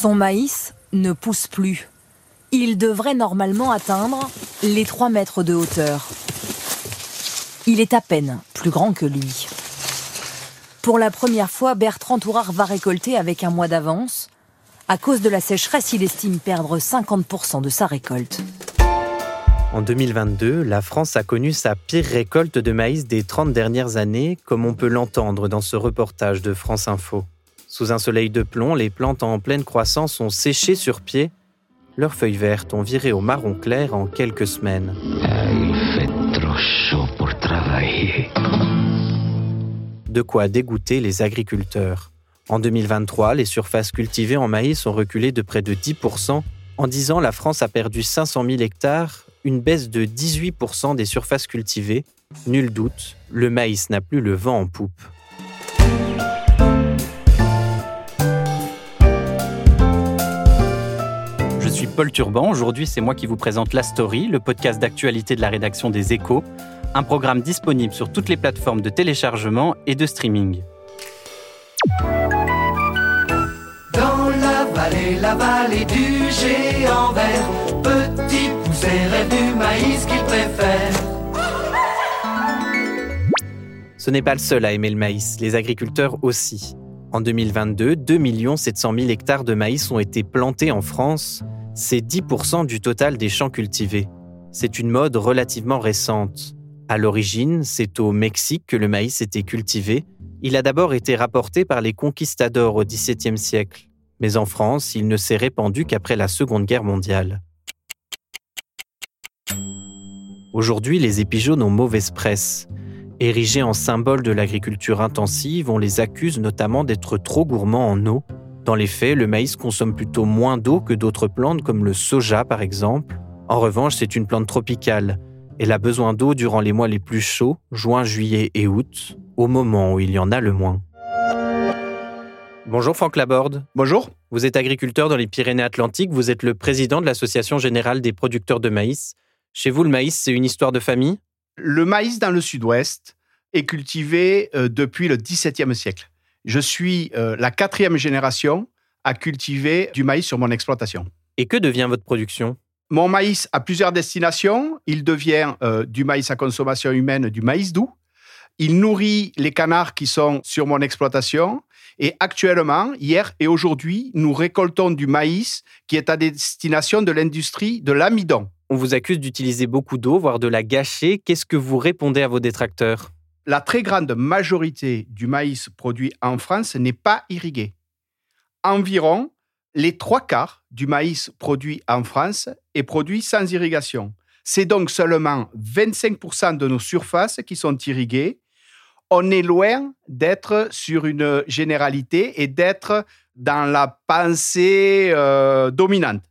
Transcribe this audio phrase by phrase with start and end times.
[0.00, 1.86] Son maïs ne pousse plus.
[2.52, 4.30] Il devrait normalement atteindre
[4.62, 6.08] les 3 mètres de hauteur.
[7.66, 9.46] Il est à peine plus grand que lui.
[10.80, 14.30] Pour la première fois, Bertrand Tourard va récolter avec un mois d'avance.
[14.88, 18.40] À cause de la sécheresse, il estime perdre 50% de sa récolte.
[19.74, 24.38] En 2022, la France a connu sa pire récolte de maïs des 30 dernières années,
[24.46, 27.26] comme on peut l'entendre dans ce reportage de France Info.
[27.72, 31.30] Sous un soleil de plomb, les plantes en pleine croissance ont séché sur pied.
[31.96, 34.92] Leurs feuilles vertes ont viré au marron clair en quelques semaines.
[35.52, 38.28] Il fait trop chaud pour travailler.
[40.08, 42.10] De quoi dégoûter les agriculteurs.
[42.48, 46.42] En 2023, les surfaces cultivées en maïs ont reculé de près de 10%.
[46.76, 51.04] En 10 ans, la France a perdu 500 000 hectares, une baisse de 18% des
[51.04, 52.04] surfaces cultivées.
[52.48, 55.00] Nul doute, le maïs n'a plus le vent en poupe.
[61.80, 62.50] Suis Paul Turban.
[62.50, 66.12] Aujourd'hui, c'est moi qui vous présente La Story, le podcast d'actualité de la rédaction des
[66.12, 66.44] Échos,
[66.92, 70.62] un programme disponible sur toutes les plateformes de téléchargement et de streaming.
[73.94, 77.48] Dans la vallée, la vallée du géant vert,
[77.82, 78.50] petit
[78.84, 80.92] rêve du maïs qu'il préfère.
[83.96, 86.74] Ce n'est pas le seul à aimer le maïs, les agriculteurs aussi.
[87.12, 91.42] En 2022, 2 700 000 hectares de maïs ont été plantés en France.
[91.82, 94.06] C'est 10% du total des champs cultivés.
[94.52, 96.54] C'est une mode relativement récente.
[96.88, 100.04] À l'origine, c'est au Mexique que le maïs était cultivé.
[100.42, 103.88] Il a d'abord été rapporté par les conquistadors au XVIIe siècle.
[104.20, 107.40] Mais en France, il ne s'est répandu qu'après la Seconde Guerre mondiale.
[110.52, 112.68] Aujourd'hui, les épijaunes ont mauvaise presse.
[113.20, 118.22] Érigés en symbole de l'agriculture intensive, on les accuse notamment d'être trop gourmands en eau.
[118.70, 122.44] Dans les faits, le maïs consomme plutôt moins d'eau que d'autres plantes comme le soja
[122.44, 123.16] par exemple.
[123.48, 125.18] En revanche, c'est une plante tropicale.
[125.58, 129.48] Elle a besoin d'eau durant les mois les plus chauds, juin, juillet et août, au
[129.48, 130.80] moment où il y en a le moins.
[132.68, 133.66] Bonjour Franck Laborde.
[133.74, 134.08] Bonjour.
[134.30, 138.60] Vous êtes agriculteur dans les Pyrénées-Atlantiques, vous êtes le président de l'Association générale des producteurs
[138.60, 139.14] de maïs.
[139.52, 141.18] Chez vous, le maïs, c'est une histoire de famille?
[141.56, 143.16] Le maïs dans le sud-ouest
[143.52, 146.09] est cultivé euh, depuis le XVIIe siècle.
[146.44, 148.68] Je suis euh, la quatrième génération
[149.04, 151.06] à cultiver du maïs sur mon exploitation.
[151.36, 152.56] Et que devient votre production?
[152.90, 154.80] Mon maïs a plusieurs destinations.
[154.86, 157.90] Il devient euh, du maïs à consommation humaine, du maïs doux.
[158.58, 161.62] Il nourrit les canards qui sont sur mon exploitation.
[161.98, 167.80] Et actuellement, hier et aujourd'hui, nous récoltons du maïs qui est à destination de l'industrie
[167.82, 168.48] de l'amidon.
[168.70, 171.18] On vous accuse d'utiliser beaucoup d'eau, voire de la gâcher.
[171.18, 173.10] Qu'est-ce que vous répondez à vos détracteurs?
[173.46, 177.74] La très grande majorité du maïs produit en France n'est pas irrigué.
[178.62, 179.30] Environ
[179.74, 184.12] les trois quarts du maïs produit en France est produit sans irrigation.
[184.44, 188.40] C'est donc seulement 25% de nos surfaces qui sont irriguées.
[189.10, 193.04] On est loin d'être sur une généralité et d'être
[193.36, 196.22] dans la pensée euh, dominante.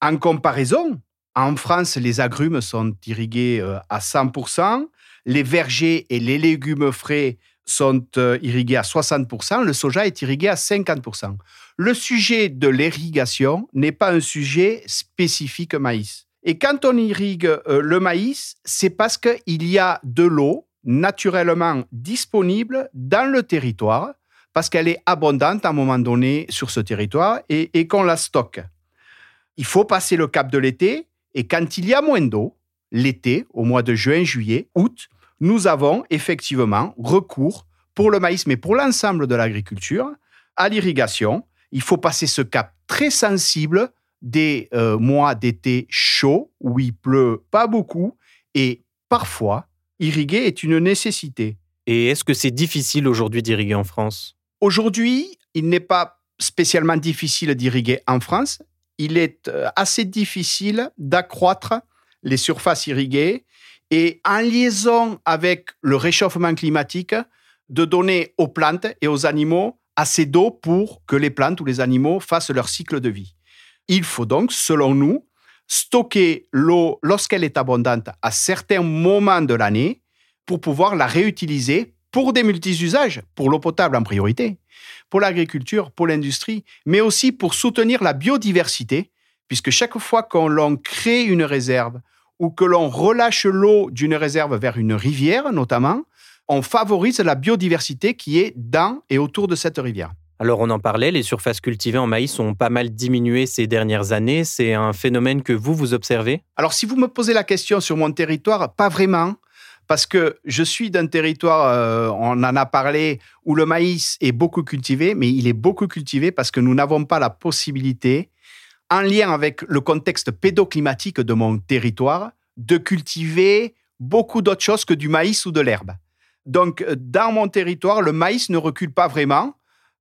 [0.00, 1.00] En comparaison,
[1.34, 4.86] en France, les agrumes sont irrigués euh, à 100%,
[5.26, 10.48] les vergers et les légumes frais sont euh, irrigués à 60%, le soja est irrigué
[10.48, 11.36] à 50%.
[11.76, 16.26] Le sujet de l'irrigation n'est pas un sujet spécifique maïs.
[16.42, 21.84] Et quand on irrigue euh, le maïs, c'est parce qu'il y a de l'eau naturellement
[21.92, 24.14] disponible dans le territoire,
[24.54, 28.16] parce qu'elle est abondante à un moment donné sur ce territoire et, et qu'on la
[28.16, 28.60] stocke.
[29.56, 32.57] Il faut passer le cap de l'été, et quand il y a moins d'eau,
[32.92, 35.08] l'été, au mois de juin, juillet, août,
[35.40, 40.08] nous avons effectivement recours pour le maïs, mais pour l'ensemble de l'agriculture,
[40.56, 41.44] à l'irrigation.
[41.72, 43.90] Il faut passer ce cap très sensible
[44.22, 48.16] des euh, mois d'été chauds où il pleut pas beaucoup
[48.54, 49.66] et parfois
[50.00, 51.56] irriguer est une nécessité.
[51.86, 54.36] Et est-ce que c'est difficile aujourd'hui d'irriguer en France?
[54.60, 58.62] Aujourd'hui, il n'est pas spécialement difficile d'irriguer en France.
[58.98, 61.74] Il est euh, assez difficile d'accroître
[62.22, 63.44] les surfaces irriguées
[63.90, 67.14] et en liaison avec le réchauffement climatique,
[67.68, 71.80] de donner aux plantes et aux animaux assez d'eau pour que les plantes ou les
[71.80, 73.34] animaux fassent leur cycle de vie.
[73.88, 75.26] Il faut donc, selon nous,
[75.66, 80.02] stocker l'eau lorsqu'elle est abondante à certains moments de l'année
[80.46, 84.58] pour pouvoir la réutiliser pour des multi-usages, pour l'eau potable en priorité,
[85.10, 89.10] pour l'agriculture, pour l'industrie, mais aussi pour soutenir la biodiversité,
[89.48, 92.00] puisque chaque fois qu'on l'on crée une réserve
[92.38, 96.02] ou que l'on relâche l'eau d'une réserve vers une rivière notamment,
[96.46, 100.12] on favorise la biodiversité qui est dans et autour de cette rivière.
[100.38, 104.12] Alors on en parlait, les surfaces cultivées en maïs ont pas mal diminué ces dernières
[104.12, 104.44] années.
[104.44, 106.42] C'est un phénomène que vous, vous observez?
[106.56, 109.34] Alors si vous me posez la question sur mon territoire, pas vraiment.
[109.88, 114.32] Parce que je suis d'un territoire, euh, on en a parlé, où le maïs est
[114.32, 118.28] beaucoup cultivé, mais il est beaucoup cultivé parce que nous n'avons pas la possibilité,
[118.90, 124.94] en lien avec le contexte pédoclimatique de mon territoire, de cultiver beaucoup d'autres choses que
[124.94, 125.92] du maïs ou de l'herbe.
[126.46, 129.54] Donc, dans mon territoire, le maïs ne recule pas vraiment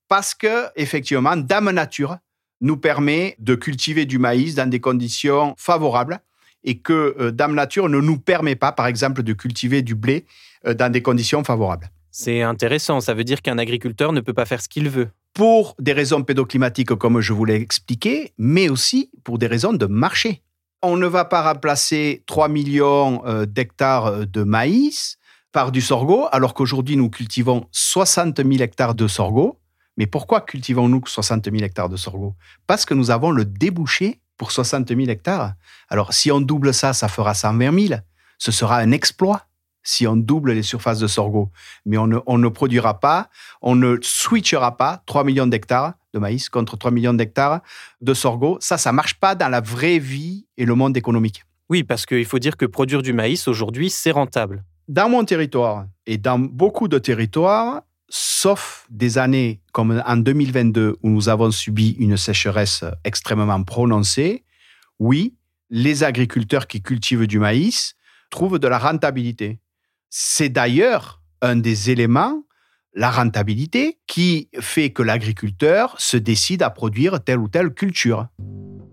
[0.07, 2.17] parce que, effectivement, Dame Nature
[2.61, 6.19] nous permet de cultiver du maïs dans des conditions favorables
[6.63, 10.25] et que euh, Dame Nature ne nous permet pas, par exemple, de cultiver du blé
[10.65, 11.89] euh, dans des conditions favorables.
[12.11, 15.09] C'est intéressant, ça veut dire qu'un agriculteur ne peut pas faire ce qu'il veut.
[15.37, 19.85] Pour des raisons pédoclimatiques, comme je vous l'ai expliqué, mais aussi pour des raisons de
[19.85, 20.41] marché.
[20.81, 25.19] On ne va pas remplacer 3 millions euh, d'hectares de maïs
[25.51, 29.59] par du sorgho, alors qu'aujourd'hui nous cultivons 60 000 hectares de sorgho.
[29.95, 32.33] Mais pourquoi cultivons-nous 60 000 hectares de sorgho?
[32.65, 35.53] Parce que nous avons le débouché pour 60 000 hectares.
[35.87, 38.01] Alors, si on double ça, ça fera 120 000.
[38.39, 39.45] Ce sera un exploit
[39.87, 41.49] si on double les surfaces de sorgho.
[41.85, 43.29] Mais on ne, produira pas,
[43.61, 47.61] on ne switchera pas 3 millions d'hectares de maïs contre 3 millions d'hectares
[48.01, 48.57] de sorgho.
[48.59, 51.43] Ça, ça marche pas dans la vraie vie et le monde économique.
[51.69, 54.65] Oui, parce qu'il faut dire que produire du maïs aujourd'hui, c'est rentable.
[54.89, 61.09] Dans mon territoire et dans beaucoup de territoires, sauf des années comme en 2022 où
[61.09, 64.43] nous avons subi une sécheresse extrêmement prononcée,
[64.99, 65.35] oui,
[65.69, 67.95] les agriculteurs qui cultivent du maïs
[68.29, 69.59] trouvent de la rentabilité.
[70.09, 72.43] C'est d'ailleurs un des éléments,
[72.93, 78.27] la rentabilité, qui fait que l'agriculteur se décide à produire telle ou telle culture.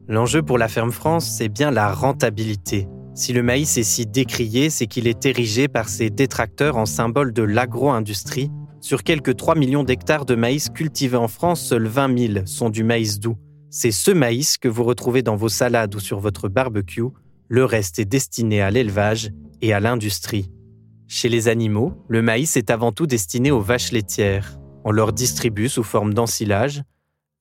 [0.08, 2.88] L'enjeu pour la ferme France, c'est bien la rentabilité.
[3.14, 7.32] Si le maïs est si décrié, c'est qu'il est érigé par ses détracteurs en symbole
[7.32, 8.50] de l'agro-industrie
[8.80, 12.84] sur quelques 3 millions d'hectares de maïs cultivés en France, seuls 20 000 sont du
[12.84, 13.38] maïs doux.
[13.70, 17.04] C'est ce maïs que vous retrouvez dans vos salades ou sur votre barbecue.
[17.48, 19.30] Le reste est destiné à l'élevage
[19.62, 20.50] et à l'industrie.
[21.06, 24.58] Chez les animaux, le maïs est avant tout destiné aux vaches laitières.
[24.84, 26.82] On leur distribue sous forme d'ensilage.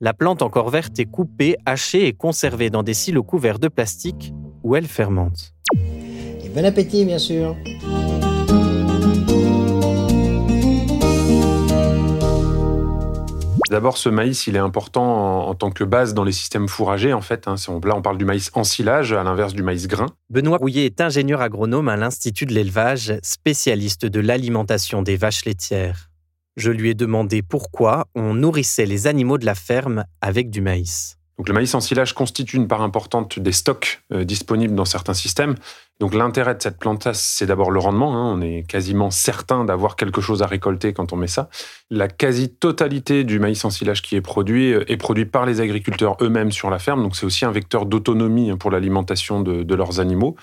[0.01, 4.33] La plante encore verte est coupée, hachée et conservée dans des silos couverts de plastique
[4.63, 5.54] où elle fermente.
[6.44, 7.56] Et bon appétit, bien sûr.
[13.74, 17.22] D'abord, ce maïs, il est important en, tant que base dans les systèmes fourragers, en
[17.22, 17.48] fait.
[17.48, 17.56] Hein.
[17.84, 20.06] là, on parle du maïs ensilage, à l'inverse du maïs grain.
[20.30, 26.12] Benoît Rouillet est ingénieur agronome à l'Institut de l'élevage, spécialiste de l'alimentation des vaches laitières.
[26.56, 31.18] Je lui ai demandé pourquoi on nourrissait les animaux de la ferme avec du maïs.
[31.40, 35.56] Donc le maïs ensilage constitue une part importante des stocks euh, disponibles dans certains systèmes.
[36.00, 38.16] Donc l'intérêt de cette plante c'est d'abord le rendement.
[38.16, 38.34] Hein.
[38.36, 41.50] On est quasiment certain d'avoir quelque chose à récolter quand on met ça.
[41.90, 46.51] La quasi-totalité du maïs ensilage qui est produit euh, est produit par les agriculteurs eux-mêmes
[46.51, 47.03] sur la ferme.
[47.03, 50.36] Donc c'est aussi un vecteur d'autonomie hein, pour l'alimentation de leurs animaux.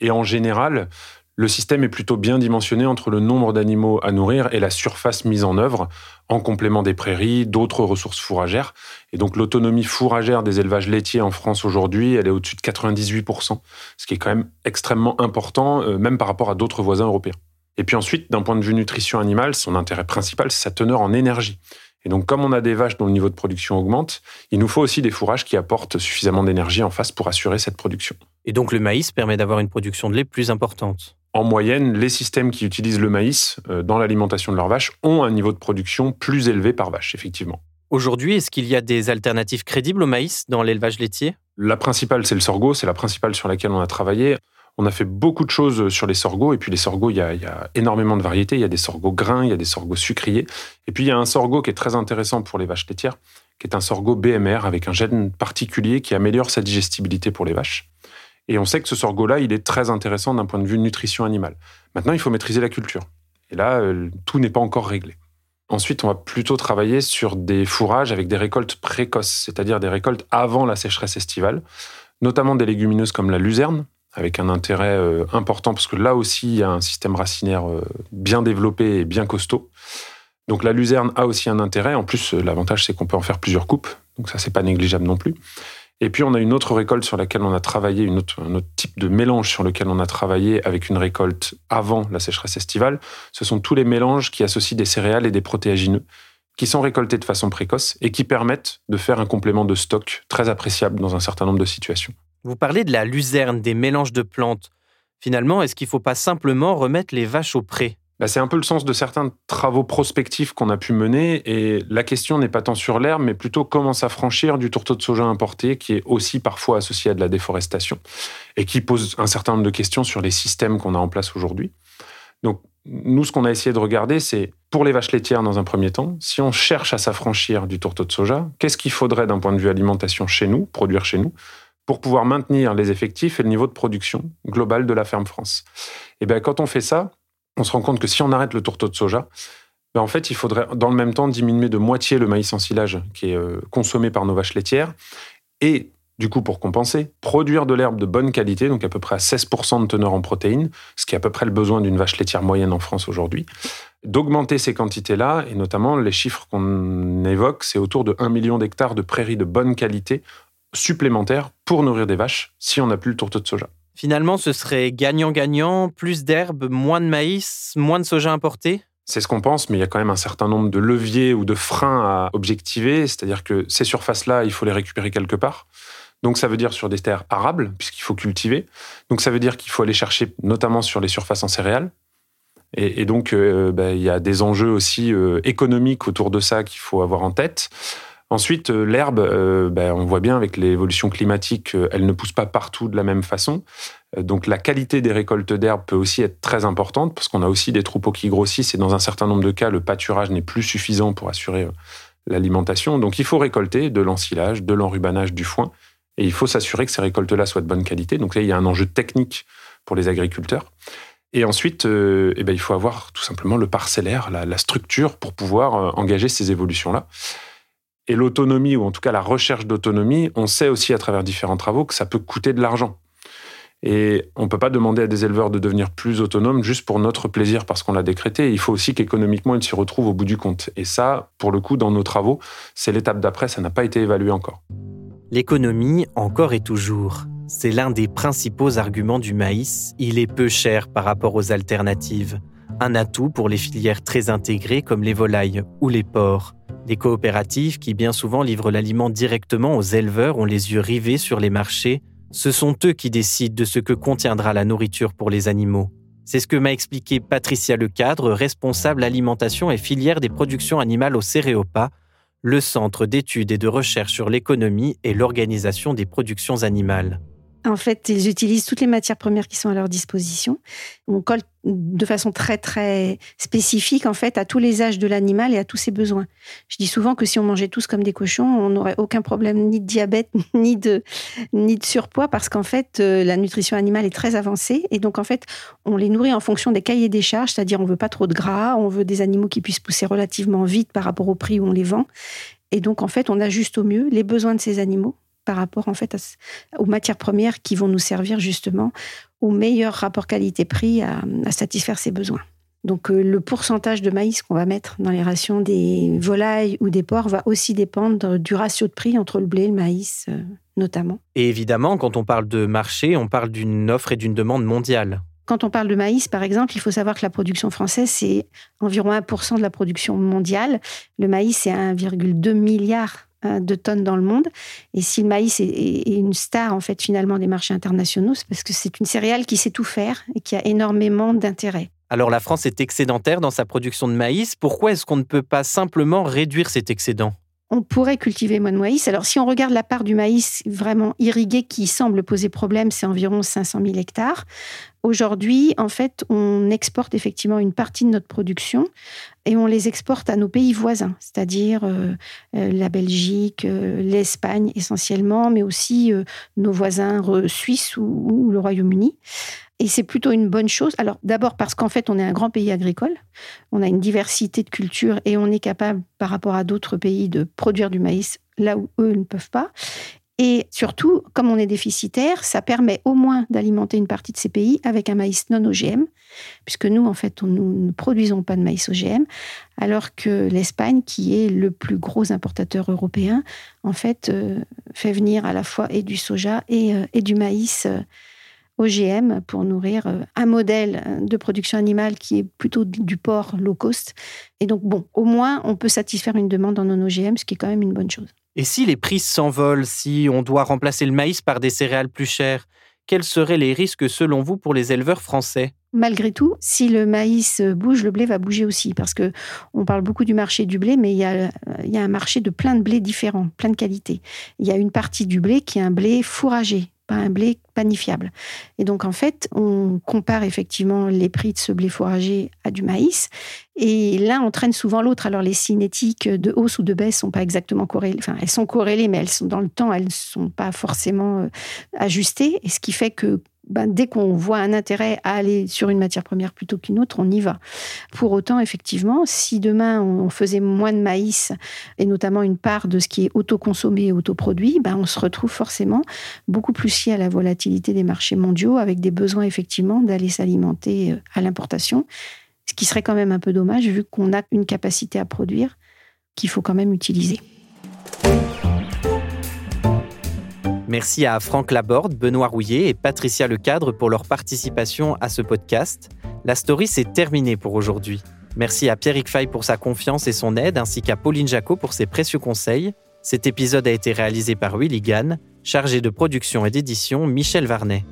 [0.00, 0.88] Et en général,
[1.36, 5.24] le système est plutôt bien dimensionné entre le nombre d'animaux à nourrir et la surface
[5.24, 5.88] mise en œuvre,
[6.28, 8.74] en complément des prairies, d'autres ressources fourragères.
[9.14, 13.60] Et donc l'autonomie fourragère des élevages laitiers en France aujourd'hui, elle est au-dessus de 98%,
[13.96, 17.34] ce qui est quand même extrêmement important, euh, même par rapport à d'autres voisins européens.
[17.78, 21.00] Et puis ensuite, d'un point de vue nutrition animale, son intérêt principal, c'est sa teneur
[21.00, 21.58] en énergie.
[22.04, 24.20] Et donc, comme on a des vaches dont le niveau de production augmente,
[24.50, 27.76] il nous faut aussi des fourrages qui apportent suffisamment d'énergie en face pour assurer cette
[27.76, 28.16] production.
[28.44, 32.08] Et donc, le maïs permet d'avoir une production de lait plus importante en moyenne, les
[32.08, 35.58] systèmes qui utilisent le maïs euh, dans l'alimentation de leurs vaches ont un niveau de
[35.58, 37.62] production plus élevé par vache, effectivement.
[37.90, 41.36] Aujourd'hui, est-ce qu'il y a des alternatives crédibles au maïs dans l'élevage laitier?
[41.56, 44.36] La principale, c'est le sorgho, c'est la principale sur laquelle on a travaillé.
[44.78, 47.20] On a fait beaucoup de choses sur les sorghos, et puis les sorghos, il y,
[47.20, 48.56] a, énormément de variétés.
[48.56, 50.46] Il y a des sorghos grains, il y a des sorghos sucriers.
[50.86, 53.18] Et puis il y a un sorgho qui est très intéressant pour les vaches laitières,
[53.58, 57.52] qui est un sorgho BMR avec un gène particulier qui améliore sa digestibilité pour les
[57.52, 57.91] vaches.
[58.48, 61.24] Et on sait que ce sorgho-là, il est très intéressant d'un point de vue nutrition
[61.24, 61.56] animale.
[61.94, 63.02] Maintenant, il faut maîtriser la culture.
[63.50, 65.16] Et là, euh, tout n'est pas encore réglé.
[65.68, 70.26] Ensuite, on va plutôt travailler sur des fourrages avec des récoltes précoces, c'est-à-dire des récoltes
[70.30, 71.62] avant la sécheresse estivale,
[72.20, 76.48] notamment des légumineuses comme la luzerne, avec un intérêt euh, important parce que là aussi,
[76.48, 79.70] il y a un système racinaire euh, bien développé et bien costaud.
[80.48, 81.94] Donc la luzerne a aussi un intérêt.
[81.94, 83.88] En plus, l'avantage, c'est qu'on peut en faire plusieurs coupes.
[84.18, 85.34] Donc ça, c'est pas négligeable non plus.
[86.00, 88.98] Et puis, on a une autre récolte sur laquelle on a travaillé, un autre type
[88.98, 92.98] de mélange sur lequel on a travaillé avec une récolte avant la sécheresse estivale.
[93.30, 96.04] Ce sont tous les mélanges qui associent des céréales et des protéagineux
[96.56, 100.24] qui sont récoltés de façon précoce et qui permettent de faire un complément de stock
[100.28, 102.12] très appréciable dans un certain nombre de situations.
[102.44, 104.70] Vous parlez de la luzerne, des mélanges de plantes.
[105.20, 107.96] Finalement, est-ce qu'il ne faut pas simplement remettre les vaches au pré?
[108.22, 111.42] Bah, c'est un peu le sens de certains travaux prospectifs qu'on a pu mener.
[111.44, 115.02] Et la question n'est pas tant sur l'herbe, mais plutôt comment s'affranchir du tourteau de
[115.02, 117.98] soja importé, qui est aussi parfois associé à de la déforestation,
[118.56, 121.34] et qui pose un certain nombre de questions sur les systèmes qu'on a en place
[121.34, 121.72] aujourd'hui.
[122.44, 125.64] Donc, nous, ce qu'on a essayé de regarder, c'est pour les vaches laitières dans un
[125.64, 129.40] premier temps, si on cherche à s'affranchir du tourteau de soja, qu'est-ce qu'il faudrait d'un
[129.40, 131.34] point de vue alimentation chez nous, produire chez nous,
[131.86, 135.64] pour pouvoir maintenir les effectifs et le niveau de production global de la ferme France?
[136.20, 137.10] Et bien, quand on fait ça,
[137.56, 139.28] on se rend compte que si on arrête le tourteau de soja,
[139.94, 142.58] ben en fait, il faudrait dans le même temps diminuer de moitié le maïs en
[142.58, 144.94] silage qui est euh, consommé par nos vaches laitières
[145.60, 149.16] et du coup, pour compenser, produire de l'herbe de bonne qualité, donc à peu près
[149.16, 151.96] à 16% de teneur en protéines, ce qui est à peu près le besoin d'une
[151.96, 153.44] vache laitière moyenne en France aujourd'hui,
[154.04, 158.94] d'augmenter ces quantités-là, et notamment les chiffres qu'on évoque, c'est autour de 1 million d'hectares
[158.94, 160.22] de prairies de bonne qualité
[160.74, 163.68] supplémentaires pour nourrir des vaches si on n'a plus le tourteau de soja.
[163.94, 168.82] Finalement, ce serait gagnant-gagnant, plus d'herbe, moins de maïs, moins de soja importé?
[169.04, 171.34] C'est ce qu'on pense, mais il y a quand même un certain nombre de leviers
[171.34, 173.06] ou de freins à objectiver.
[173.06, 175.66] C'est-à-dire que ces surfaces-là, il faut les récupérer quelque part.
[176.22, 178.66] Donc ça veut dire sur des terres arables, puisqu'il faut cultiver.
[179.10, 181.90] Donc ça veut dire qu'il faut aller chercher notamment sur les surfaces en céréales.
[182.74, 186.64] Et, donc euh, ben, il y a des enjeux aussi euh, économiques autour de ça
[186.64, 187.68] qu'il faut avoir en tête.
[188.32, 192.32] Ensuite, euh, l'herbe, euh, ben, on voit bien avec l'évolution climatique, euh, elle ne pousse
[192.32, 193.62] pas partout de la même façon.
[194.16, 197.72] Donc la qualité des récoltes d'herbe peut aussi être très importante parce qu'on a aussi
[197.72, 200.62] des troupeaux qui grossissent et dans un certain nombre de cas, le pâturage n'est plus
[200.62, 201.68] suffisant pour assurer
[202.26, 202.98] l'alimentation.
[202.98, 205.70] Donc il faut récolter de l'ensilage, de l'enrubanage, du foin
[206.16, 208.16] et il faut s'assurer que ces récoltes-là soient de bonne qualité.
[208.16, 209.44] Donc là, il y a un enjeu technique
[209.84, 210.72] pour les agriculteurs.
[211.34, 215.34] Et ensuite, eh ben, il faut avoir tout simplement le parcellaire, la, la structure pour
[215.34, 217.06] pouvoir engager ces évolutions-là.
[218.08, 221.56] Et l'autonomie, ou en tout cas la recherche d'autonomie, on sait aussi à travers différents
[221.56, 222.98] travaux que ça peut coûter de l'argent.
[223.84, 227.00] Et on ne peut pas demander à des éleveurs de devenir plus autonomes juste pour
[227.00, 228.52] notre plaisir parce qu'on l'a décrété.
[228.52, 230.70] Il faut aussi qu'économiquement, ils s'y retrouvent au bout du compte.
[230.76, 232.38] Et ça, pour le coup, dans nos travaux,
[232.74, 234.62] c'est l'étape d'après, ça n'a pas été évalué encore.
[235.32, 237.24] L'économie, encore et toujours.
[237.48, 239.94] C'est l'un des principaux arguments du maïs.
[239.98, 242.40] Il est peu cher par rapport aux alternatives.
[242.80, 246.54] Un atout pour les filières très intégrées comme les volailles ou les porcs.
[246.88, 251.38] Les coopératives, qui bien souvent livrent l'aliment directement aux éleveurs, ont les yeux rivés sur
[251.38, 252.02] les marchés.
[252.32, 255.90] Ce sont eux qui décident de ce que contiendra la nourriture pour les animaux.
[256.24, 261.20] C'est ce que m'a expliqué Patricia Lecadre, responsable alimentation et filière des productions animales au
[261.20, 261.90] Céréopa,
[262.42, 267.20] le centre d'études et de recherche sur l'économie et l'organisation des productions animales.
[267.64, 270.58] En fait, ils utilisent toutes les matières premières qui sont à leur disposition.
[271.06, 275.54] On colle de façon très très spécifique en fait à tous les âges de l'animal
[275.54, 276.26] et à tous ses besoins.
[276.68, 279.68] Je dis souvent que si on mangeait tous comme des cochons, on n'aurait aucun problème
[279.68, 281.04] ni de diabète ni de
[281.52, 285.18] ni de surpoids parce qu'en fait euh, la nutrition animale est très avancée et donc
[285.18, 285.44] en fait
[285.84, 288.34] on les nourrit en fonction des cahiers des charges, c'est-à-dire on veut pas trop de
[288.34, 291.66] gras, on veut des animaux qui puissent pousser relativement vite par rapport au prix où
[291.66, 292.06] on les vend.
[292.72, 295.14] Et donc en fait on ajuste au mieux les besoins de ces animaux
[295.44, 296.16] par rapport en fait
[296.78, 298.92] aux matières premières qui vont nous servir justement
[299.40, 302.40] au meilleur rapport qualité-prix à, satisfaire ces besoins.
[302.84, 306.90] Donc euh, le pourcentage de maïs qu'on va mettre dans les rations des volailles ou
[306.90, 310.26] des porcs va aussi dépendre du ratio de prix entre le blé et le maïs
[310.28, 310.42] euh,
[310.76, 311.20] notamment.
[311.34, 315.22] Et évidemment, quand on parle de marché, on parle d'une offre et d'une demande mondiale.
[315.44, 318.46] Quand on parle de maïs, par exemple, il faut savoir que la production française, c'est
[318.80, 320.80] environ 1% de la production mondiale.
[321.18, 324.48] Le maïs, c'est 1,2 milliard de tonnes dans le monde.
[324.94, 328.62] Et si le maïs est, une star, en fait, finalement, des marchés internationaux, c'est parce
[328.62, 331.90] que c'est une céréale qui sait tout faire et qui a énormément d'intérêt.
[332.10, 334.54] Alors la France est excédentaire dans sa production de maïs.
[334.54, 337.32] Pourquoi est-ce qu'on ne peut pas simplement réduire cet excédent?
[337.72, 339.08] On pourrait cultiver moins de maïs.
[339.08, 343.06] Alors, si on regarde la part du maïs vraiment irrigué qui semble poser problème, c'est
[343.06, 344.44] environ 500 000 hectares.
[345.02, 348.86] Aujourd'hui, en fait, on exporte effectivement une partie de notre production
[349.46, 352.12] et on les exporte à nos pays voisins, c'est-à-dire euh,
[352.54, 356.12] euh, la Belgique, euh, l'Espagne essentiellement, mais aussi
[356.58, 359.16] nos voisins suisses ou le Royaume-Uni.
[359.82, 360.94] Et c'est plutôt une bonne chose.
[360.96, 363.16] Alors d'abord parce qu'en fait, on est un grand pays agricole,
[363.72, 367.28] on a une diversité de cultures et on est capable, par rapport à d'autres pays,
[367.28, 369.72] de produire du maïs là où eux ne peuvent pas.
[370.38, 374.48] Et surtout, comme on est déficitaire, ça permet au moins d'alimenter une partie de ces
[374.48, 376.04] pays avec un maïs non OGM,
[376.64, 379.24] puisque nous, en fait, nous ne produisons pas de maïs OGM,
[379.78, 383.42] alors que l'Espagne, qui est le plus gros importateur européen,
[383.82, 384.60] en fait, euh,
[384.94, 387.86] fait venir à la fois et du soja et, euh, du maïs.
[387.86, 387.98] Euh,
[388.78, 393.74] OGM pour nourrir euh, un modèle de production animale qui est plutôt du porc low
[393.74, 394.14] cost.
[394.60, 397.56] Et donc, bon, au moins, on peut satisfaire une demande en non-OGM, ce qui est
[397.56, 398.28] quand même une bonne chose.
[398.56, 402.26] Et si les prix s'envolent, si on doit remplacer le maïs par des céréales plus
[402.26, 402.66] chères,
[403.06, 405.72] quels seraient les risques selon vous pour les éleveurs français?
[405.92, 409.32] Malgré tout, si le maïs bouge, le blé va bouger aussi, parce que
[409.74, 411.50] on parle beaucoup du marché du blé, mais il y, a,
[411.84, 414.22] il y a un marché de plein de blés différents, plein de qualités.
[414.58, 418.32] Il y a une partie du blé qui est un blé fourragé, un blé panifiable.
[418.78, 422.82] Et donc, en fait, on compare effectivement les prix de ce blé fourragé à du
[422.82, 423.28] maïs.
[423.76, 425.26] Et l'un entraîne souvent l'autre.
[425.26, 428.18] Alors, les cinétiques de hausse ou de baisse sont pas exactement corrélées.
[428.18, 431.40] Enfin, elles sont corrélées, mais elles sont dans le temps, elles ne sont pas forcément
[431.40, 431.48] euh,
[431.96, 432.60] ajustées.
[432.62, 435.98] Et ce qui fait que ben, dès qu'on voit un intérêt à aller sur une
[435.98, 437.60] matière première plutôt qu'une autre, on y va.
[438.12, 441.52] Pour autant, effectivement, si demain on faisait moins de maïs,
[441.98, 445.50] et notamment une part de ce qui est autoconsommé et autoproduit, ben, on se retrouve
[445.50, 446.02] forcément
[446.48, 451.12] beaucoup plus lié à la volatilité des marchés mondiaux, avec des besoins effectivement d'aller s'alimenter
[451.12, 452.06] euh, à l'importation,
[452.66, 455.78] ce qui serait quand même un peu dommage vu qu'on a une capacité à produire
[456.34, 457.40] qu'il faut quand même utiliser.
[460.92, 466.10] Merci à Franck Laborde, Benoît Rouillet et Patricia Lecadre pour leur participation à ce podcast.
[466.44, 468.22] La story s'est terminée pour aujourd'hui.
[468.56, 471.94] Merci à Pierrick Fay pour sa confiance et son aide, ainsi qu'à Pauline Jacot pour
[471.94, 472.92] ses précieux conseils.
[473.22, 478.04] Cet épisode a été réalisé par Willy Gann, chargé de production et d'édition Michel Varnet.